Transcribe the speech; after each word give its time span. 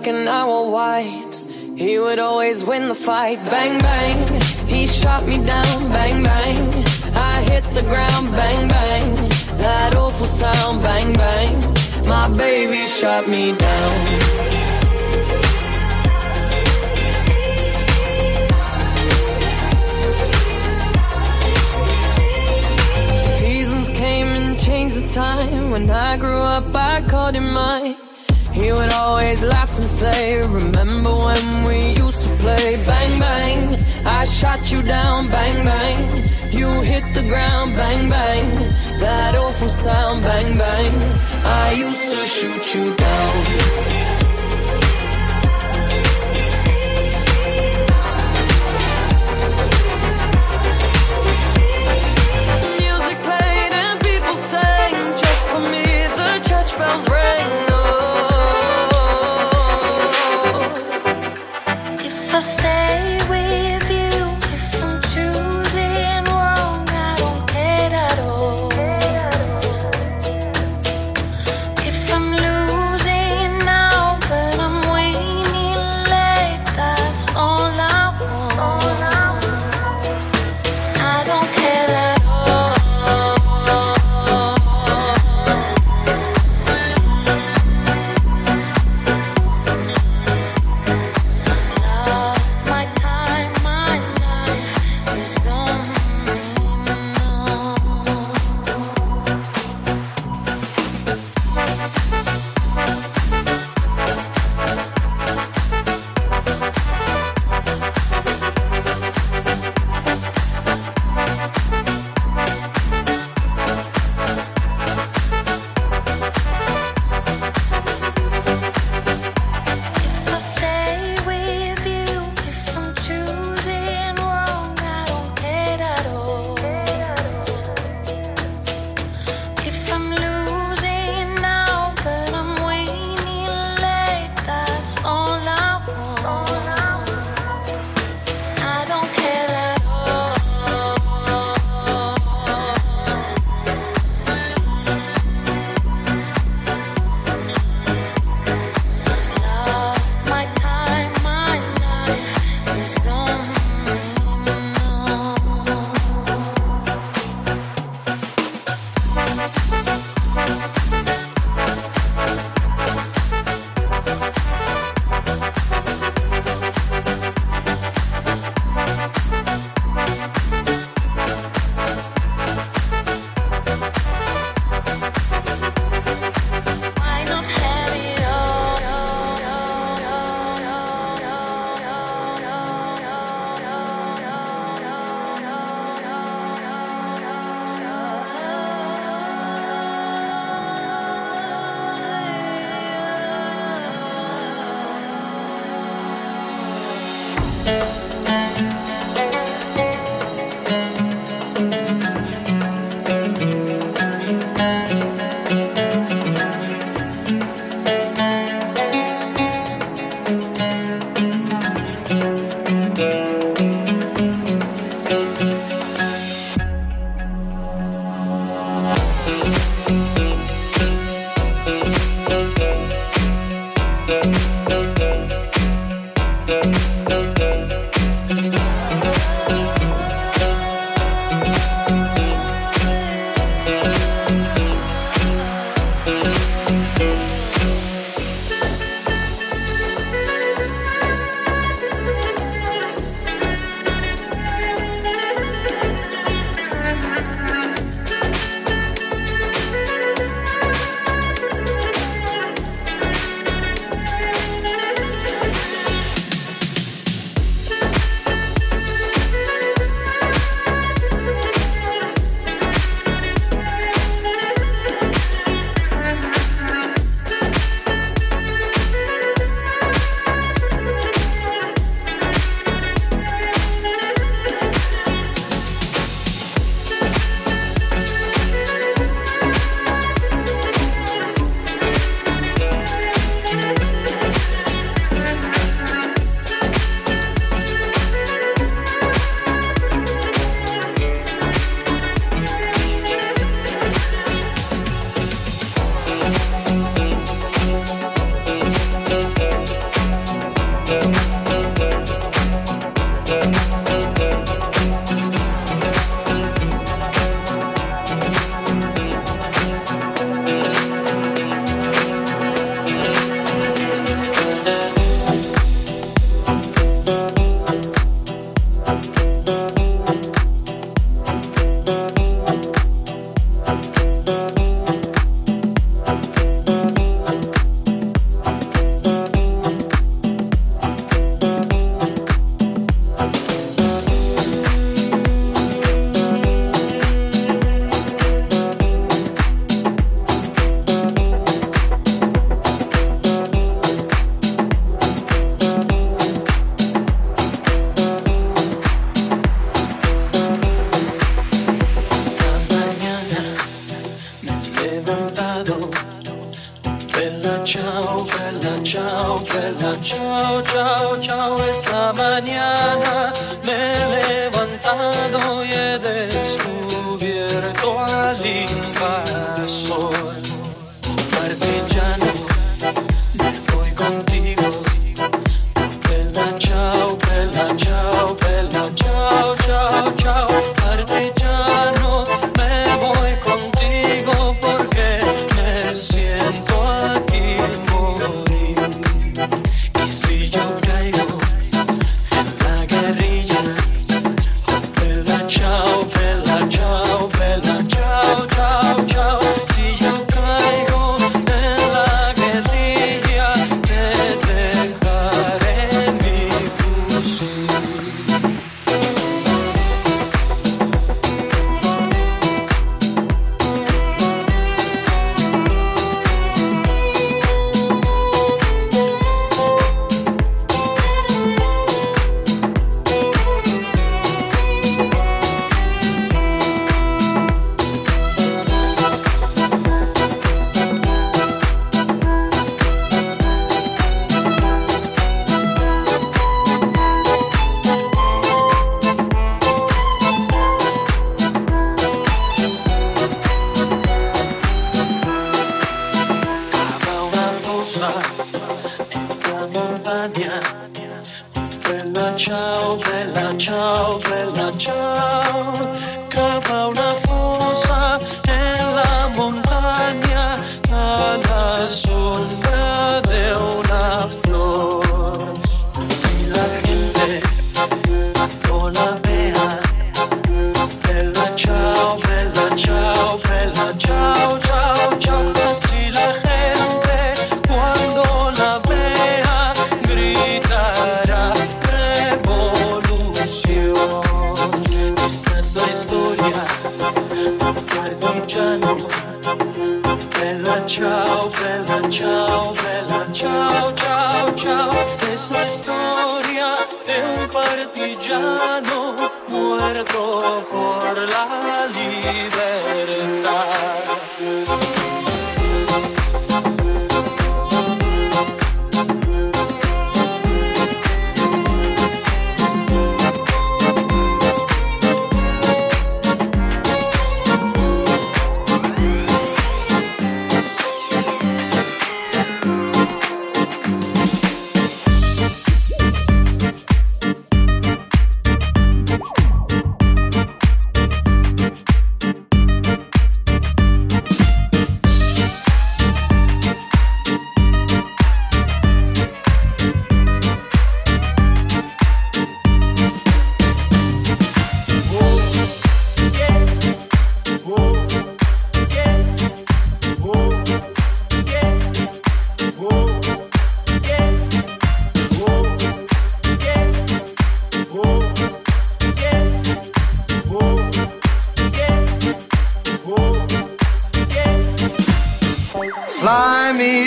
like 0.00 0.14
an 0.14 0.28
owl 0.28 0.70
white. 0.72 1.46
He 1.76 1.98
would 1.98 2.18
always 2.18 2.64
win 2.64 2.88
the 2.88 2.94
fight. 2.94 3.38
Bang, 3.44 3.78
bang. 3.78 4.40
He 4.66 4.86
shot 4.86 5.26
me 5.26 5.36
down. 5.44 5.78
Bang, 5.92 6.22
bang. 6.22 6.84
I 7.14 7.42
hit 7.42 7.64
the 7.74 7.82
ground. 7.82 8.32
Bang, 8.32 8.68
bang. 8.68 9.14
That 9.58 9.94
awful 9.96 10.26
sound. 10.26 10.80
Bang, 10.82 11.12
bang. 11.12 11.54
My 12.06 12.28
baby 12.34 12.86
shot 12.86 13.28
me 13.28 13.54
down. 13.54 14.40
time 25.12 25.70
when 25.72 25.90
I 25.90 26.16
grew 26.16 26.40
up, 26.56 26.72
I 26.72 27.02
called 27.02 27.34
him 27.34 27.52
mine. 27.52 27.96
He 28.52 28.72
would 28.72 28.92
always 28.92 29.42
laugh 29.42 29.79
say 30.00 30.40
Remember 30.40 31.14
when 31.26 31.64
we 31.68 31.78
used 32.04 32.22
to 32.22 32.30
play? 32.42 32.68
Bang, 32.88 33.12
bang, 33.24 33.60
I 34.06 34.24
shot 34.24 34.72
you 34.72 34.80
down. 34.82 35.28
Bang, 35.28 35.58
bang, 35.70 36.00
you 36.58 36.68
hit 36.92 37.04
the 37.16 37.24
ground. 37.30 37.74
Bang, 37.74 38.08
bang, 38.08 38.46
that 39.02 39.34
awful 39.36 39.68
sound. 39.68 40.22
Bang, 40.22 40.50
bang, 40.56 40.94
I 41.44 41.66
used 41.86 42.06
to 42.14 42.20
shoot 42.36 42.64
you 42.74 42.86
down. 42.96 44.19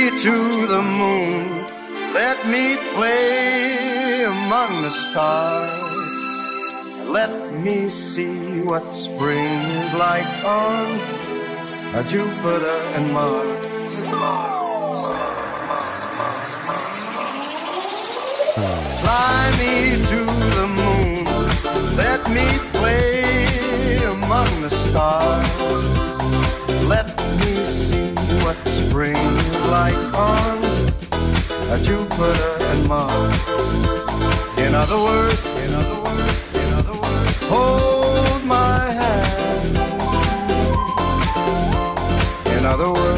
to 0.09 0.67
the 0.67 0.81
moon. 0.81 1.65
Let 2.13 2.37
me 2.47 2.75
play 2.93 4.23
among 4.25 4.81
the 4.81 4.91
stars. 4.91 5.71
Let 7.07 7.51
me 7.63 7.89
see 7.89 8.61
what 8.63 8.93
spring 8.93 9.59
is 9.79 9.93
like 9.93 10.27
on 10.43 10.99
Jupiter 12.07 12.79
and 12.95 13.13
Mars. 13.13 14.01
Fly 19.01 19.51
me 19.59 19.73
to 20.11 20.21
the 20.59 20.67
moon. 20.79 21.25
Let 21.95 22.21
me 22.29 22.47
play 22.73 24.03
among 24.15 24.61
the 24.61 24.69
stars. 24.69 25.47
Let 26.87 27.07
me 27.39 27.55
see. 27.65 28.02
Spring 28.65 29.13
new 29.13 29.59
light 29.71 29.97
on 30.15 30.63
Jupiter 31.83 32.57
and 32.71 32.87
Mars. 32.87 33.39
In 34.59 34.73
other 34.73 34.97
words, 34.97 35.41
in 35.65 35.73
other 35.73 35.99
words, 36.01 36.53
in 36.55 36.73
other 36.73 36.93
words, 36.93 37.37
hold 37.49 38.45
my 38.45 38.91
hand. 38.91 39.77
In 42.57 42.65
other 42.65 42.91
words. 42.93 43.12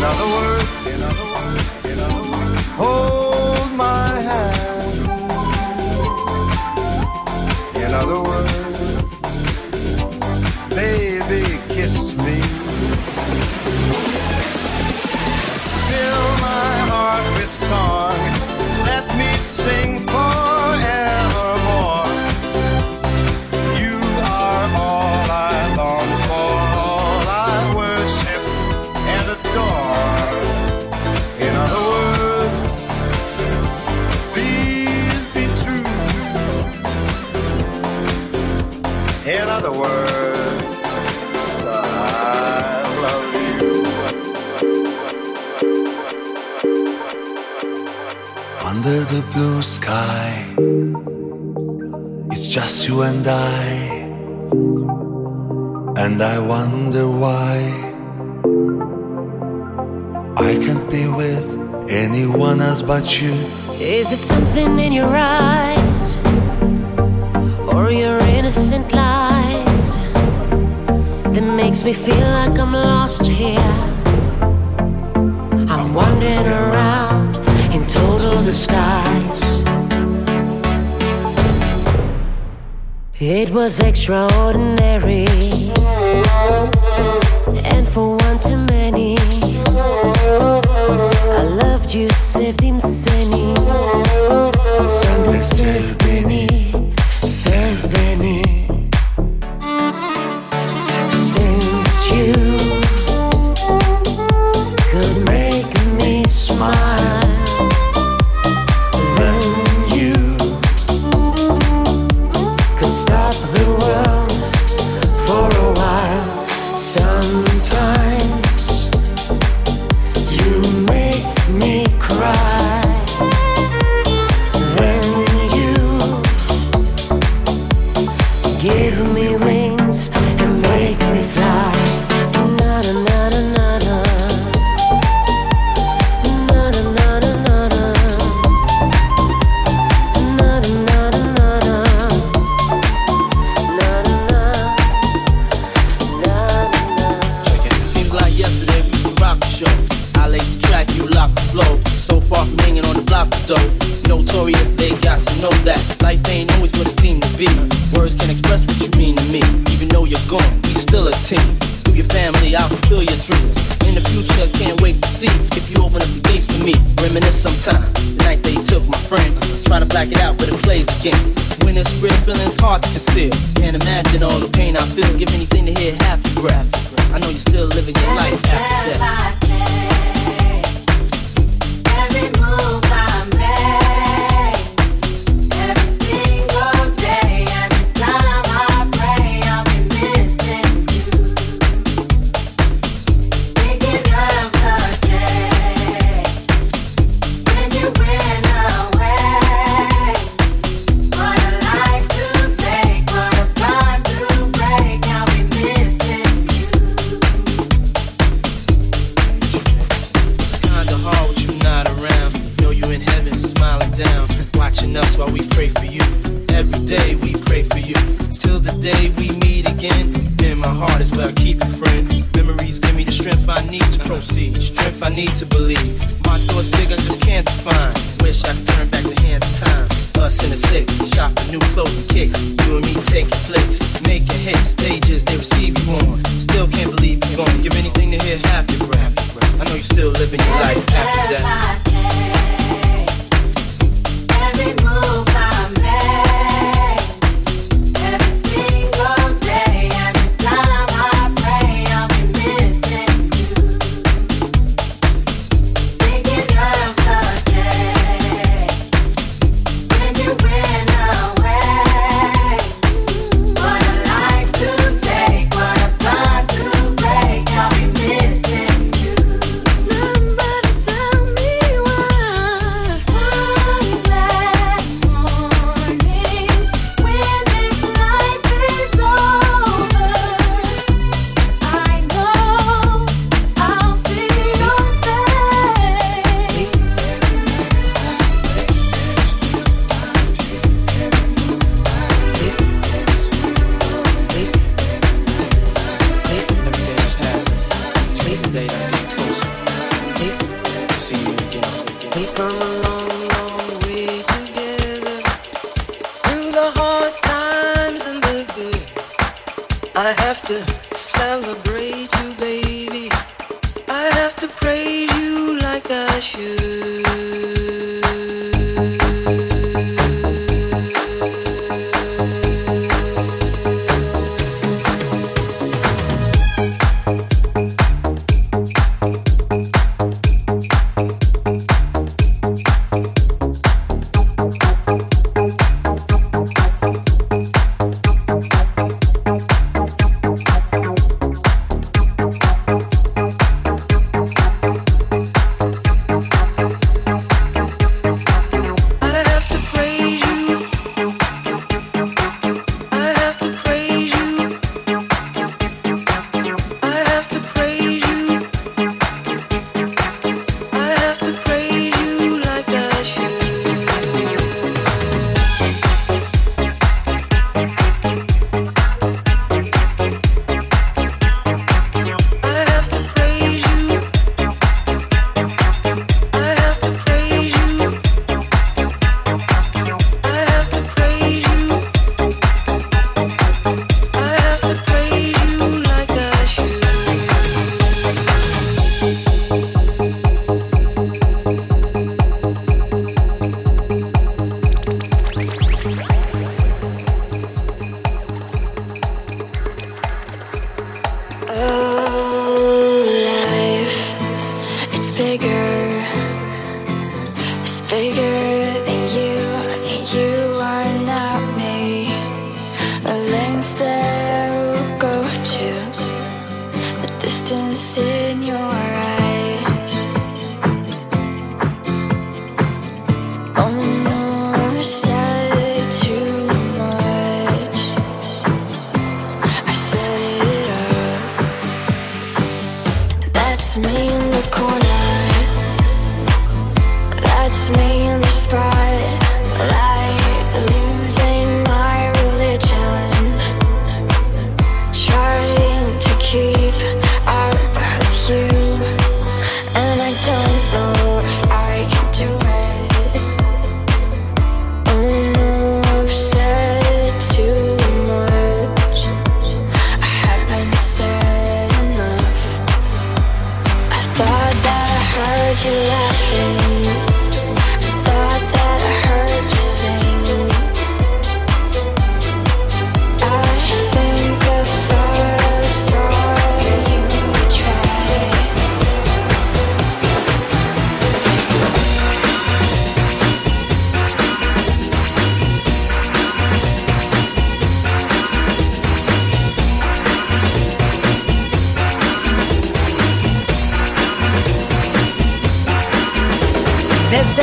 In 0.00 0.06
other 0.06 0.32
words, 0.32 0.79
the 49.10 49.22
blue 49.32 49.60
sky. 49.60 50.54
It's 52.30 52.46
just 52.46 52.86
you 52.86 53.02
and 53.02 53.26
I. 53.26 53.64
And 55.96 56.22
I 56.22 56.38
wonder 56.38 57.08
why 57.08 57.56
I 60.36 60.50
can't 60.64 60.88
be 60.88 61.08
with 61.08 61.46
anyone 61.90 62.60
else 62.60 62.82
but 62.82 63.20
you. 63.20 63.34
Is 63.80 64.12
it 64.12 64.22
something 64.32 64.78
in 64.78 64.92
your 64.92 65.12
eyes? 65.12 66.24
Or 67.74 67.90
your 67.90 68.20
innocent 68.20 68.92
lies? 68.92 69.98
That 71.34 71.46
makes 71.56 71.82
me 71.82 71.92
feel 71.92 72.28
like 72.38 72.56
I'm 72.60 72.72
lost 72.72 73.26
here. 73.26 73.74
I'm, 75.66 75.68
I'm 75.68 75.94
wandering 75.94 76.46
around. 76.46 76.74
around 76.74 77.29
total 77.92 78.40
disguise. 78.42 79.62
It 83.18 83.50
was 83.50 83.80
extraordinary, 83.80 85.26
and 87.74 87.88
for 87.88 88.16
one 88.16 88.38
to 88.40 88.69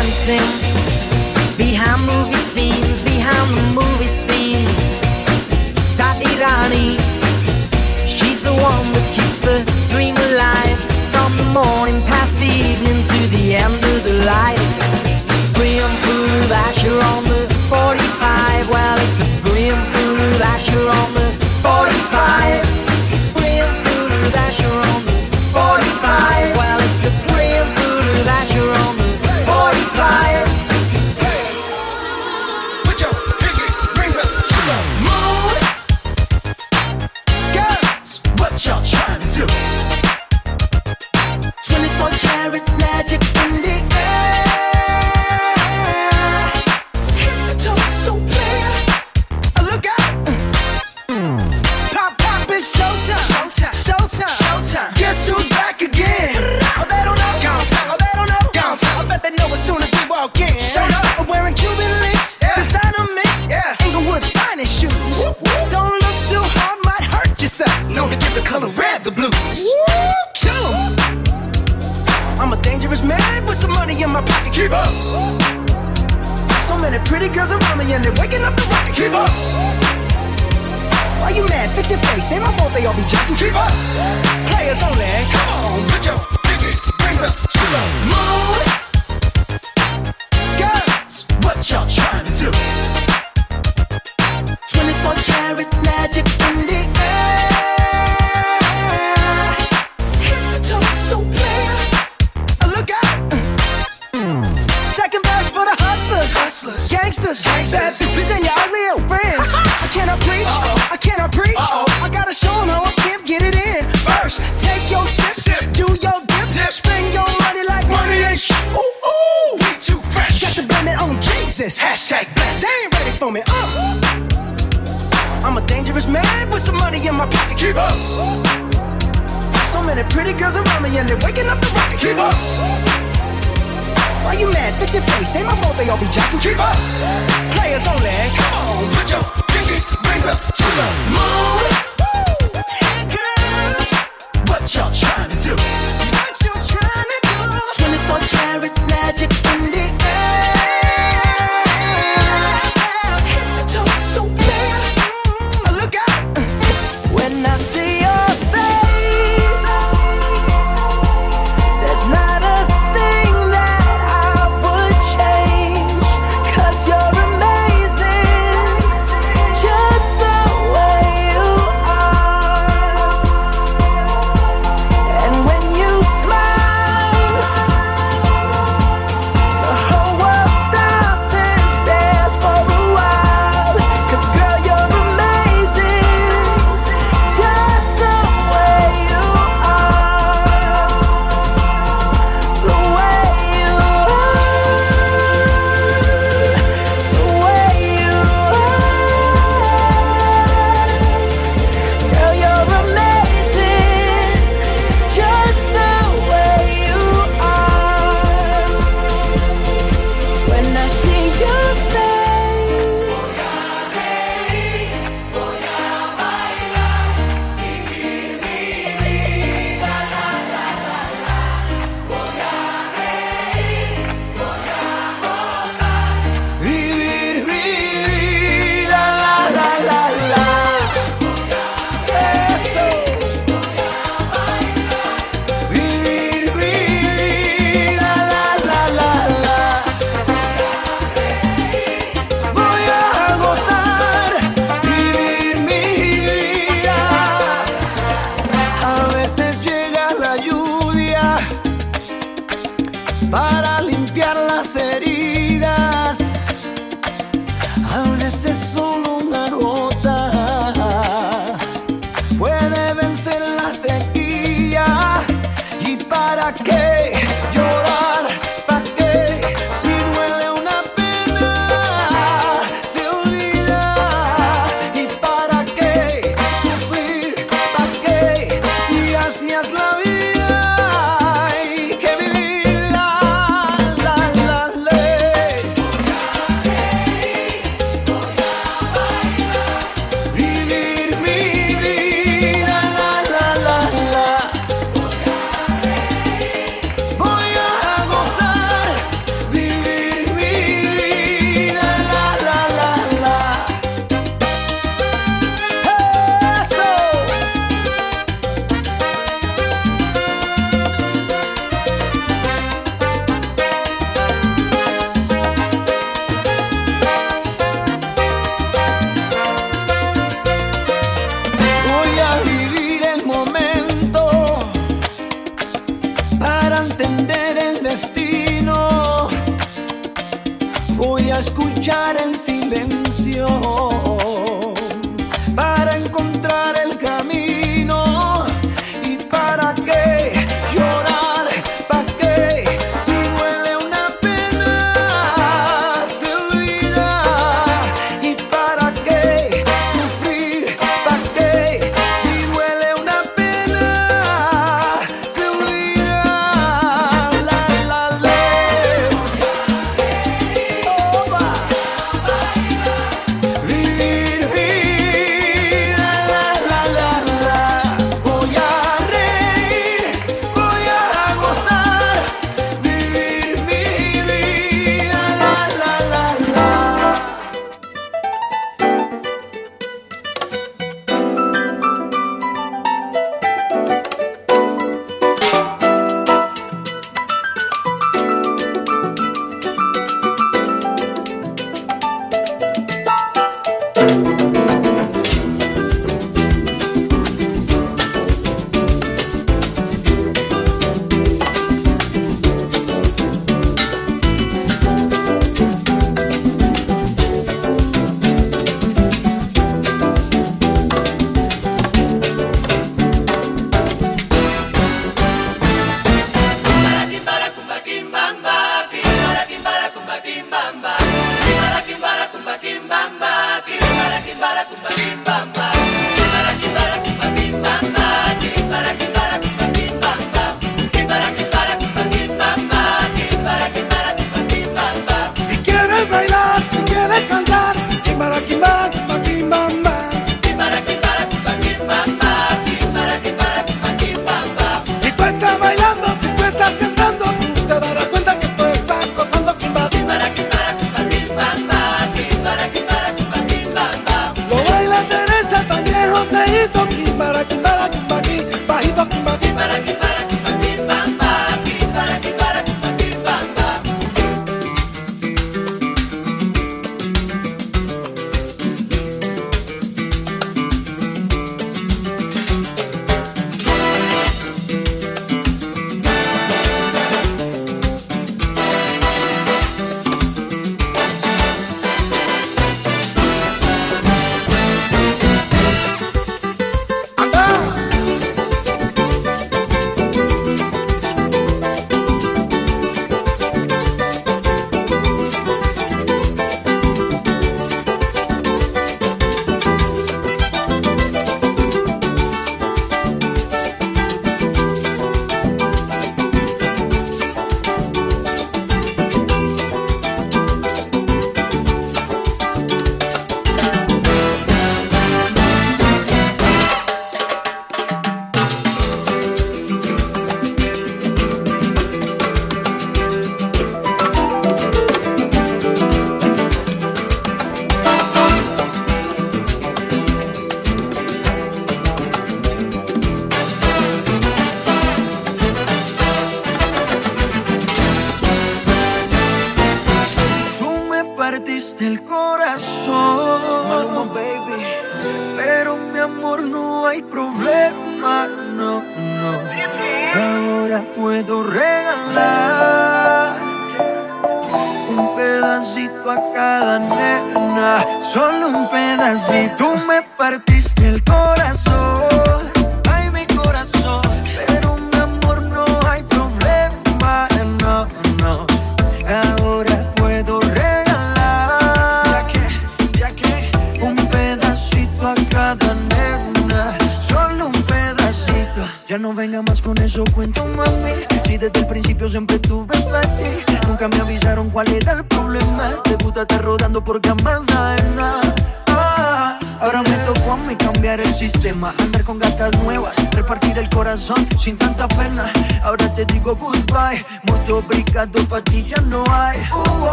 dancing 0.00 0.48
behind 1.58 2.00
movie 2.06 2.44
scenes, 2.52 3.02
behind 3.04 3.48
the 3.56 3.66
movie 3.78 4.12
scenes, 4.24 4.72
Sadi 5.96 6.32
Rani, 6.40 6.96
she's 8.08 8.40
the 8.42 8.52
one 8.52 8.86
that 8.94 9.06
keeps 9.12 9.38
the 9.44 9.58
dream 9.92 10.16
alive 10.30 10.78
from 11.12 11.30
the 11.36 11.48
morning 11.52 12.00
past 12.08 12.34
the 12.40 12.48
evening 12.48 13.00
to 13.12 13.20
the 13.36 13.44
end 13.56 13.80
of 13.92 13.98
the 14.08 14.16
life. 14.24 14.72
Grim 15.56 15.92
fool 16.04 16.40
that 16.48 16.74
you're 16.82 17.04
on 17.12 17.22
the 17.32 17.42
45. 17.68 18.70
Well, 18.72 18.98
it's 19.04 19.18
a 19.20 19.28
grim 19.44 19.80
fool 19.92 20.38
that 20.44 20.60
you're 20.70 20.90
on 21.00 21.10
the 21.12 21.28
45. 21.60 22.79
average 126.00 126.12
man 126.12 126.50
with 126.50 126.62
some 126.62 126.76
money 126.76 127.06
in 127.06 127.14
my 127.14 127.26
pocket. 127.26 127.58
Keep 127.58 127.76
up. 127.76 127.94
So 129.28 129.82
many 129.82 130.02
pretty 130.08 130.32
girls 130.32 130.56
around 130.56 130.82
me 130.82 130.98
and 130.98 131.08
they're 131.08 131.18
waking 131.18 131.46
up 131.46 131.60
the 131.60 131.68
rocket. 131.76 132.00
Keep 132.00 132.18
up. 132.18 132.34
Why 134.24 134.34
you 134.34 134.50
mad? 134.50 134.78
Fix 134.78 134.94
your 134.94 135.02
face. 135.02 135.36
Ain't 135.36 135.46
my 135.46 135.56
fault 135.56 135.76
they 135.76 135.88
all 135.88 135.98
be 135.98 136.06
jacking. 136.06 136.40
Keep 136.40 136.58
up. 136.58 136.76
Players 137.52 137.86
only. 137.86 138.10
Come 138.36 138.54
on, 138.54 138.88
put 138.94 139.10
your 139.10 139.22
pinky 139.48 139.78
rings 140.08 140.26
up 140.26 140.40
to 140.40 140.66
the 140.78 140.88
moon. 141.14 141.68
Hey 142.80 143.04
girls, 143.14 143.90
what 144.48 144.62
y'all 144.74 144.92
trying 144.92 145.30
to 145.30 145.38
do? 145.42 145.54
What 145.56 146.36
you 146.44 146.54
trying 146.72 147.10
to 147.12 147.18
do? 147.28 147.36
24 147.76 148.18
karat 148.32 148.74
magic 148.88 149.30
in 149.54 149.69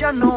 ya 0.00 0.12
no 0.12 0.31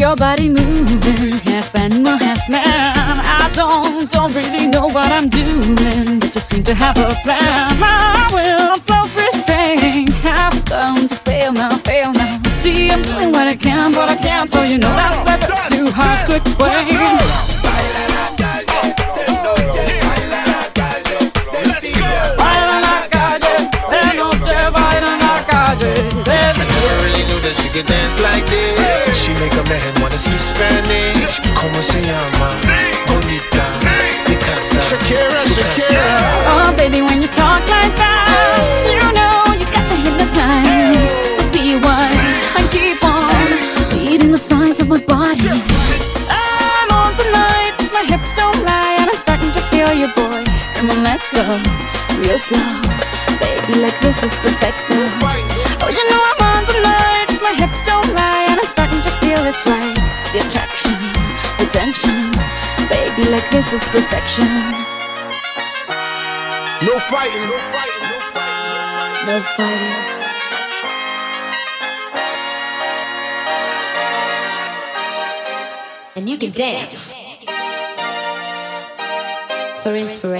your 0.00 0.16
body 0.16 0.48
moving, 0.48 1.38
half 1.40 1.74
animal, 1.74 2.16
half 2.16 2.48
man. 2.48 2.64
I 2.96 3.50
don't, 3.54 4.10
don't 4.10 4.34
really 4.34 4.66
know 4.66 4.86
what 4.86 5.12
I'm 5.12 5.28
doing, 5.28 6.18
but 6.18 6.34
you 6.34 6.40
seem 6.40 6.62
to 6.64 6.74
have 6.74 6.96
a 6.96 7.14
plan. 7.22 7.78
My 7.78 8.30
will, 8.32 8.72
I'm 8.72 8.80
self-restrained. 8.80 10.08
have 10.24 10.64
come 10.64 11.06
to 11.06 11.14
fail 11.14 11.52
now, 11.52 11.76
fail 11.76 12.14
now. 12.14 12.40
See, 12.56 12.90
I'm 12.90 13.02
doing 13.02 13.30
what 13.30 13.46
I 13.46 13.56
can, 13.56 13.92
but 13.92 14.08
I 14.08 14.16
can't, 14.16 14.50
so 14.50 14.62
you 14.62 14.78
know 14.78 14.88
that's 14.88 15.26
a 15.28 15.36
bit 15.38 15.78
too 15.78 15.90
hard 15.90 16.26
to 16.28 16.36
explain. 16.36 17.50
dance 27.82 28.20
like 28.20 28.44
this. 28.50 28.79
¿Cómo 31.80 31.92
se 31.92 32.02
llama? 32.02 32.50
Bonita. 33.08 33.64
Picasa. 34.26 34.80
Shakira, 34.90 35.40
Shakira. 35.48 36.04
Oh, 36.52 36.74
baby, 36.76 37.00
when 37.00 37.22
you 37.22 37.28
talk 37.28 37.62
like 37.70 37.96
that, 37.96 38.84
you 38.84 39.00
know 39.16 39.48
you 39.56 39.64
got 39.72 39.88
me 39.88 39.96
hypnotized. 40.04 41.16
So 41.32 41.42
be 41.48 41.80
wise 41.80 42.40
and 42.58 42.68
keep 42.70 43.02
on 43.02 43.32
beating 43.96 44.30
the 44.30 44.38
size 44.38 44.78
of 44.80 44.88
my 44.88 44.98
body. 44.98 45.48
I'm 46.28 46.90
on 46.92 47.14
tonight, 47.16 47.72
my 47.96 48.04
hips 48.04 48.34
don't 48.34 48.60
lie, 48.62 48.96
and 49.00 49.08
I'm 49.08 49.16
starting 49.16 49.50
to 49.50 49.62
feel 49.72 49.90
you, 49.94 50.12
boy. 50.12 50.44
Come 50.76 50.90
on, 50.90 51.02
let's 51.02 51.30
go, 51.32 51.40
real 52.20 52.38
slow. 52.38 52.60
Baby, 53.40 53.80
like 53.80 53.98
this 54.04 54.22
is 54.22 54.36
perfecto. 54.44 55.00
Oh, 55.80 55.88
you 55.88 56.04
know 56.12 56.20
I'm 56.28 56.40
on 56.44 56.62
tonight, 56.68 57.40
my 57.40 57.54
hips 57.56 57.82
don't 57.84 58.12
lie, 58.12 58.44
and 58.50 58.60
I'm 58.60 58.68
starting 58.68 59.00
to 59.00 59.10
feel 59.24 59.42
it's 59.46 59.64
right. 59.64 59.96
The 60.34 60.44
attraction 60.46 60.99
attention. 61.70 62.32
Baby, 62.88 63.30
like 63.30 63.48
this 63.50 63.72
is 63.72 63.82
perfection. 63.94 64.44
No 66.82 66.98
fighting, 66.98 67.44
no 67.46 67.58
fighting, 67.70 68.02
no 68.10 68.18
fighting. 68.34 69.26
No 69.26 69.40
fighting. 69.56 69.98
And 76.16 76.28
you 76.28 76.36
can 76.38 76.50
dance 76.50 77.14
for 79.82 79.94
inspiration. 79.94 80.39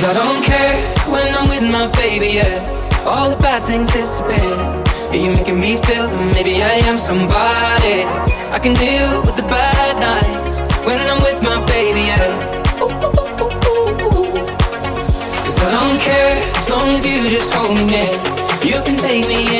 Cause 0.00 0.16
I 0.16 0.24
don't 0.24 0.42
care 0.42 0.76
when 1.12 1.28
I'm 1.36 1.46
with 1.52 1.60
my 1.60 1.84
baby, 2.00 2.40
yeah. 2.40 3.04
All 3.04 3.28
the 3.28 3.36
bad 3.36 3.62
things 3.64 3.92
disappear. 3.92 4.56
Yeah, 5.12 5.28
you're 5.28 5.36
making 5.36 5.60
me 5.60 5.76
feel 5.76 6.08
that 6.08 6.32
maybe 6.32 6.56
I 6.62 6.80
am 6.88 6.96
somebody. 6.96 8.08
I 8.48 8.58
can 8.64 8.72
deal 8.80 9.20
with 9.20 9.36
the 9.36 9.44
bad 9.44 10.00
nights 10.00 10.64
when 10.88 11.04
I'm 11.04 11.20
with 11.20 11.44
my 11.44 11.60
baby, 11.68 12.00
yeah. 12.08 12.80
Ooh, 12.80 12.88
ooh, 12.88 13.92
ooh. 14.08 14.40
Cause 15.44 15.60
I 15.60 15.68
don't 15.68 16.00
care 16.00 16.32
as 16.56 16.70
long 16.72 16.88
as 16.96 17.04
you 17.04 17.28
just 17.28 17.52
hold 17.52 17.76
me 17.76 17.84
near. 17.84 18.08
You 18.64 18.80
can 18.80 18.96
take 18.96 19.28
me 19.28 19.44
anywhere. 19.52 19.59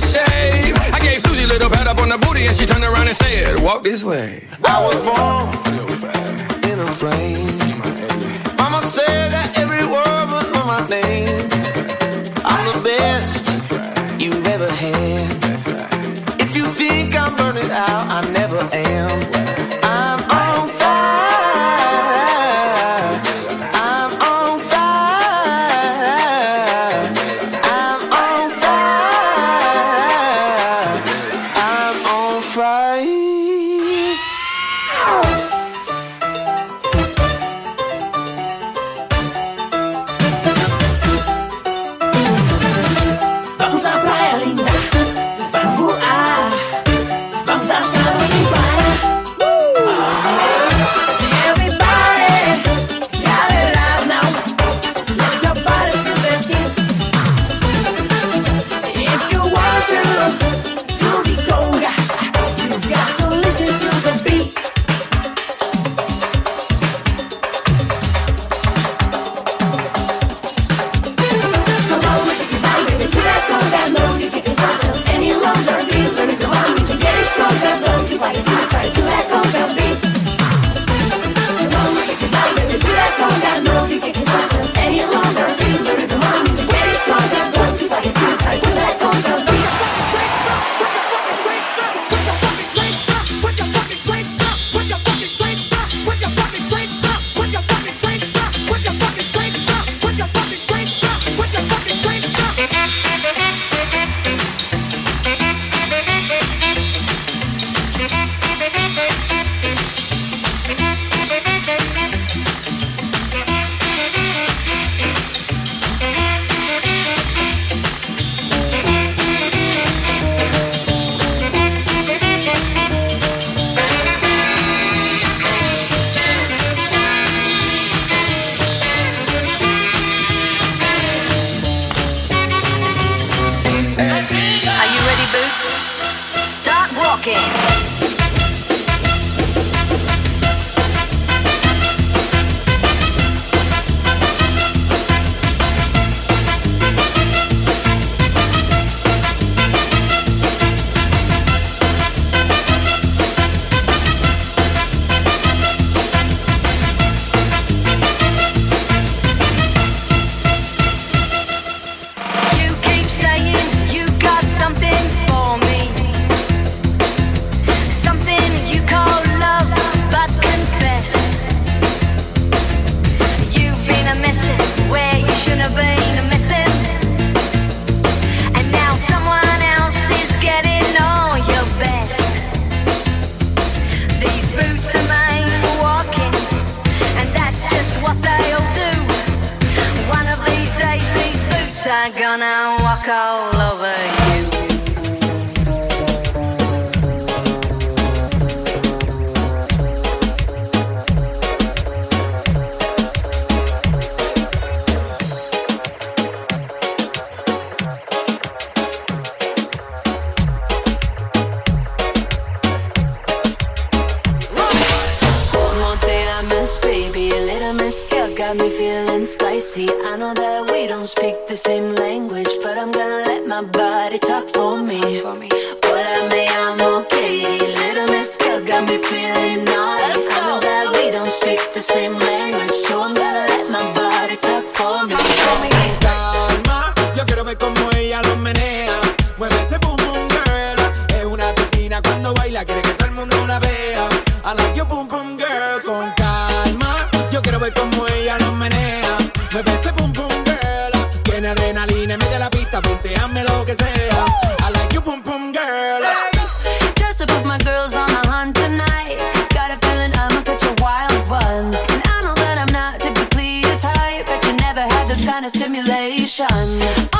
Shave. 0.00 0.76
I 0.92 0.98
gave 1.00 1.20
Susie 1.20 1.44
a 1.44 1.46
little 1.46 1.70
pat 1.70 1.86
up 1.86 2.00
on 2.00 2.08
the 2.08 2.18
booty, 2.18 2.46
and 2.46 2.56
she 2.56 2.66
turned 2.66 2.84
around 2.84 3.08
and 3.08 3.16
said, 3.16 3.58
"Walk 3.62 3.84
this 3.84 4.02
way." 4.02 4.44
I 4.64 4.76
was 4.86 4.96
born 5.06 5.44
in 6.70 6.78
a 6.80 6.86
plane. 7.00 7.58
Mama 8.56 8.82
said 8.82 9.32
that 9.32 9.59
girl. 250.44 250.92
Tiene 251.22 251.48
adrenalina, 251.48 252.16
mete 252.16 252.38
la 252.38 252.50
pista, 252.50 252.80
lo 252.80 253.64
que 253.64 253.74
sea. 253.74 254.24
I 254.64 254.70
like 254.72 254.92
your 254.92 255.02
boom 255.02 255.22
boom 255.22 255.52
girl. 255.52 256.02
Just 256.96 257.20
put 257.26 257.44
my 257.44 257.58
girls 257.58 257.94
on 257.94 258.08
the 258.08 258.28
hunt 258.28 258.56
tonight. 258.56 259.18
Got 259.54 259.70
a 259.70 259.78
feeling 259.86 260.12
I'ma 260.16 260.42
catch 260.42 260.64
a 260.64 260.74
wild 260.82 261.28
one. 261.28 261.74
And 261.92 262.02
I 262.06 262.22
know 262.22 262.34
that 262.34 262.58
I'm 262.58 262.72
not 262.72 263.00
typically 263.00 263.60
your 263.60 263.78
type, 263.78 264.26
but 264.26 264.44
you 264.46 264.52
never 264.54 264.80
had 264.80 265.08
this 265.08 265.24
kind 265.24 265.44
of 265.44 265.52
stimulation. 265.52 267.19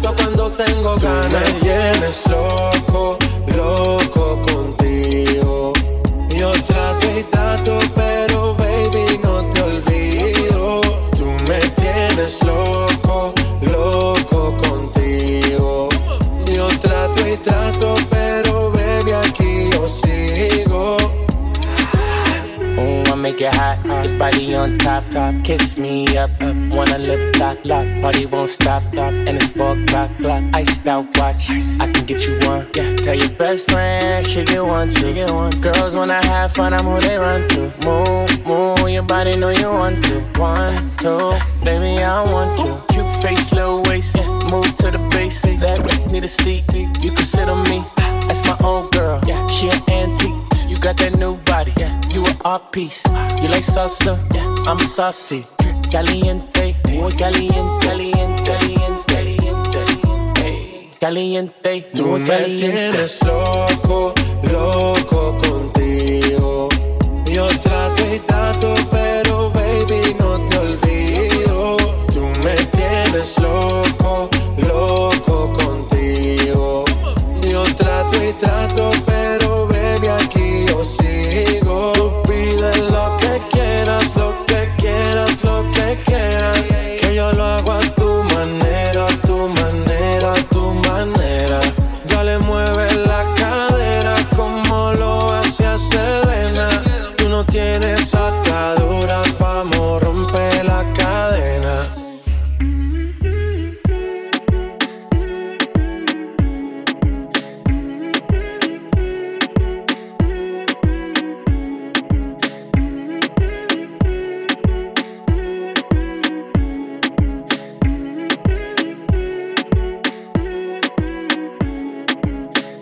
cuando 0.00 0.50
tengo 0.52 0.96
ganas. 0.96 1.32
me 1.32 1.60
tienes 1.60 2.26
loco, 2.28 3.16
loco 3.54 4.42
contigo. 4.42 5.72
Yo 6.30 6.50
trato 6.64 7.06
y 7.18 7.22
trato, 7.24 7.78
pero 7.94 8.54
baby, 8.54 9.18
no 9.22 9.44
te 9.52 9.62
olvido. 9.62 10.80
Tú 11.16 11.26
me 11.48 11.58
tienes 11.76 12.42
loco, 12.44 13.32
loco 13.62 14.56
contigo. 14.56 15.88
Yo 16.52 16.66
trato 16.80 17.28
y 17.28 17.36
trato, 17.36 17.94
pero 18.10 18.70
baby, 18.72 19.12
aquí 19.12 19.70
yo 19.72 19.88
sigo. 19.88 20.96
Oh, 22.76 23.12
I 23.12 23.14
make 23.14 23.40
it 23.40 23.54
hot, 23.54 23.78
your 23.86 24.18
body 24.18 24.54
on 24.54 24.76
top, 24.78 25.08
top. 25.10 25.34
Kiss 25.44 25.76
me 25.78 26.18
up, 26.18 26.30
up. 26.40 26.63
Wanna 26.84 26.98
lip 26.98 27.36
lock, 27.38 27.58
lock. 27.64 27.86
Party 28.02 28.26
won't 28.26 28.50
stop, 28.50 28.82
stop. 28.92 29.14
And 29.14 29.36
it's 29.40 29.52
four 29.52 29.72
o'clock, 29.72 30.10
clock. 30.18 30.42
Iced 30.52 30.86
out 30.86 31.06
watch, 31.16 31.48
I 31.80 31.90
can 31.90 32.04
get 32.04 32.26
you 32.26 32.38
one. 32.46 32.66
Yeah, 32.74 32.94
tell 32.96 33.14
your 33.14 33.30
best 33.30 33.70
friend 33.70 34.26
she 34.26 34.44
get 34.44 34.62
one, 34.62 34.92
she 34.94 35.14
get 35.14 35.30
one. 35.30 35.50
Girls 35.62 35.94
wanna 35.94 36.22
have 36.26 36.52
fun, 36.52 36.74
I'm 36.74 36.84
who 36.84 37.00
they 37.00 37.16
run 37.16 37.48
to. 37.48 37.72
Move, 37.86 38.46
move, 38.46 38.90
your 38.90 39.02
body 39.02 39.36
know 39.38 39.48
you 39.48 39.68
want 39.68 40.04
to. 40.04 40.20
One, 40.38 40.90
two, 40.98 41.32
baby 41.64 42.02
I 42.02 42.22
want 42.22 42.58
you. 42.60 42.76
Cute 42.88 43.22
face, 43.22 43.52
little 43.52 43.82
waist, 43.84 44.16
yeah. 44.18 44.28
Move 44.50 44.76
to 44.76 44.90
the 44.90 44.98
bass. 45.10 45.40
That 45.40 46.10
need 46.12 46.24
a 46.24 46.28
seat, 46.28 46.66
you 46.74 47.12
can 47.12 47.24
sit 47.24 47.48
on 47.48 47.62
me. 47.70 47.82
That's 48.26 48.44
my 48.44 48.56
old 48.62 48.92
girl, 48.92 49.20
yeah. 49.26 49.46
She 49.46 49.68
an 49.68 49.80
antique. 49.88 50.68
You 50.68 50.76
got 50.76 50.98
that 50.98 51.18
new 51.18 51.36
body, 51.46 51.72
yeah. 51.78 51.98
You 52.12 52.26
an 52.26 52.36
art 52.44 52.72
piece. 52.72 53.06
You 53.40 53.48
like 53.48 53.64
salsa, 53.64 54.18
yeah. 54.34 54.70
I'm 54.70 54.78
saucy. 54.78 55.46
caliente, 55.94 56.74
muy 56.90 57.12
caliente, 57.12 57.86
caliente, 57.86 58.42
caliente, 58.42 59.14
caliente, 59.78 60.90
caliente, 60.98 61.88
Tú. 61.94 62.18
Me 62.18 62.56
tienes 62.56 63.20
loco, 63.24 64.12
loco 64.42 65.38
contigo. 65.38 66.68
Yo 67.26 67.46
trato 67.60 68.12
y 68.12 68.18
trato, 68.18 68.74
pero 68.90 69.50
baby 69.50 70.16
no 70.18 70.40
te 70.48 70.58
olvido. 70.58 71.76
Tú 72.12 72.26
me 72.42 72.56
tienes 72.72 73.38
loco 73.38 73.93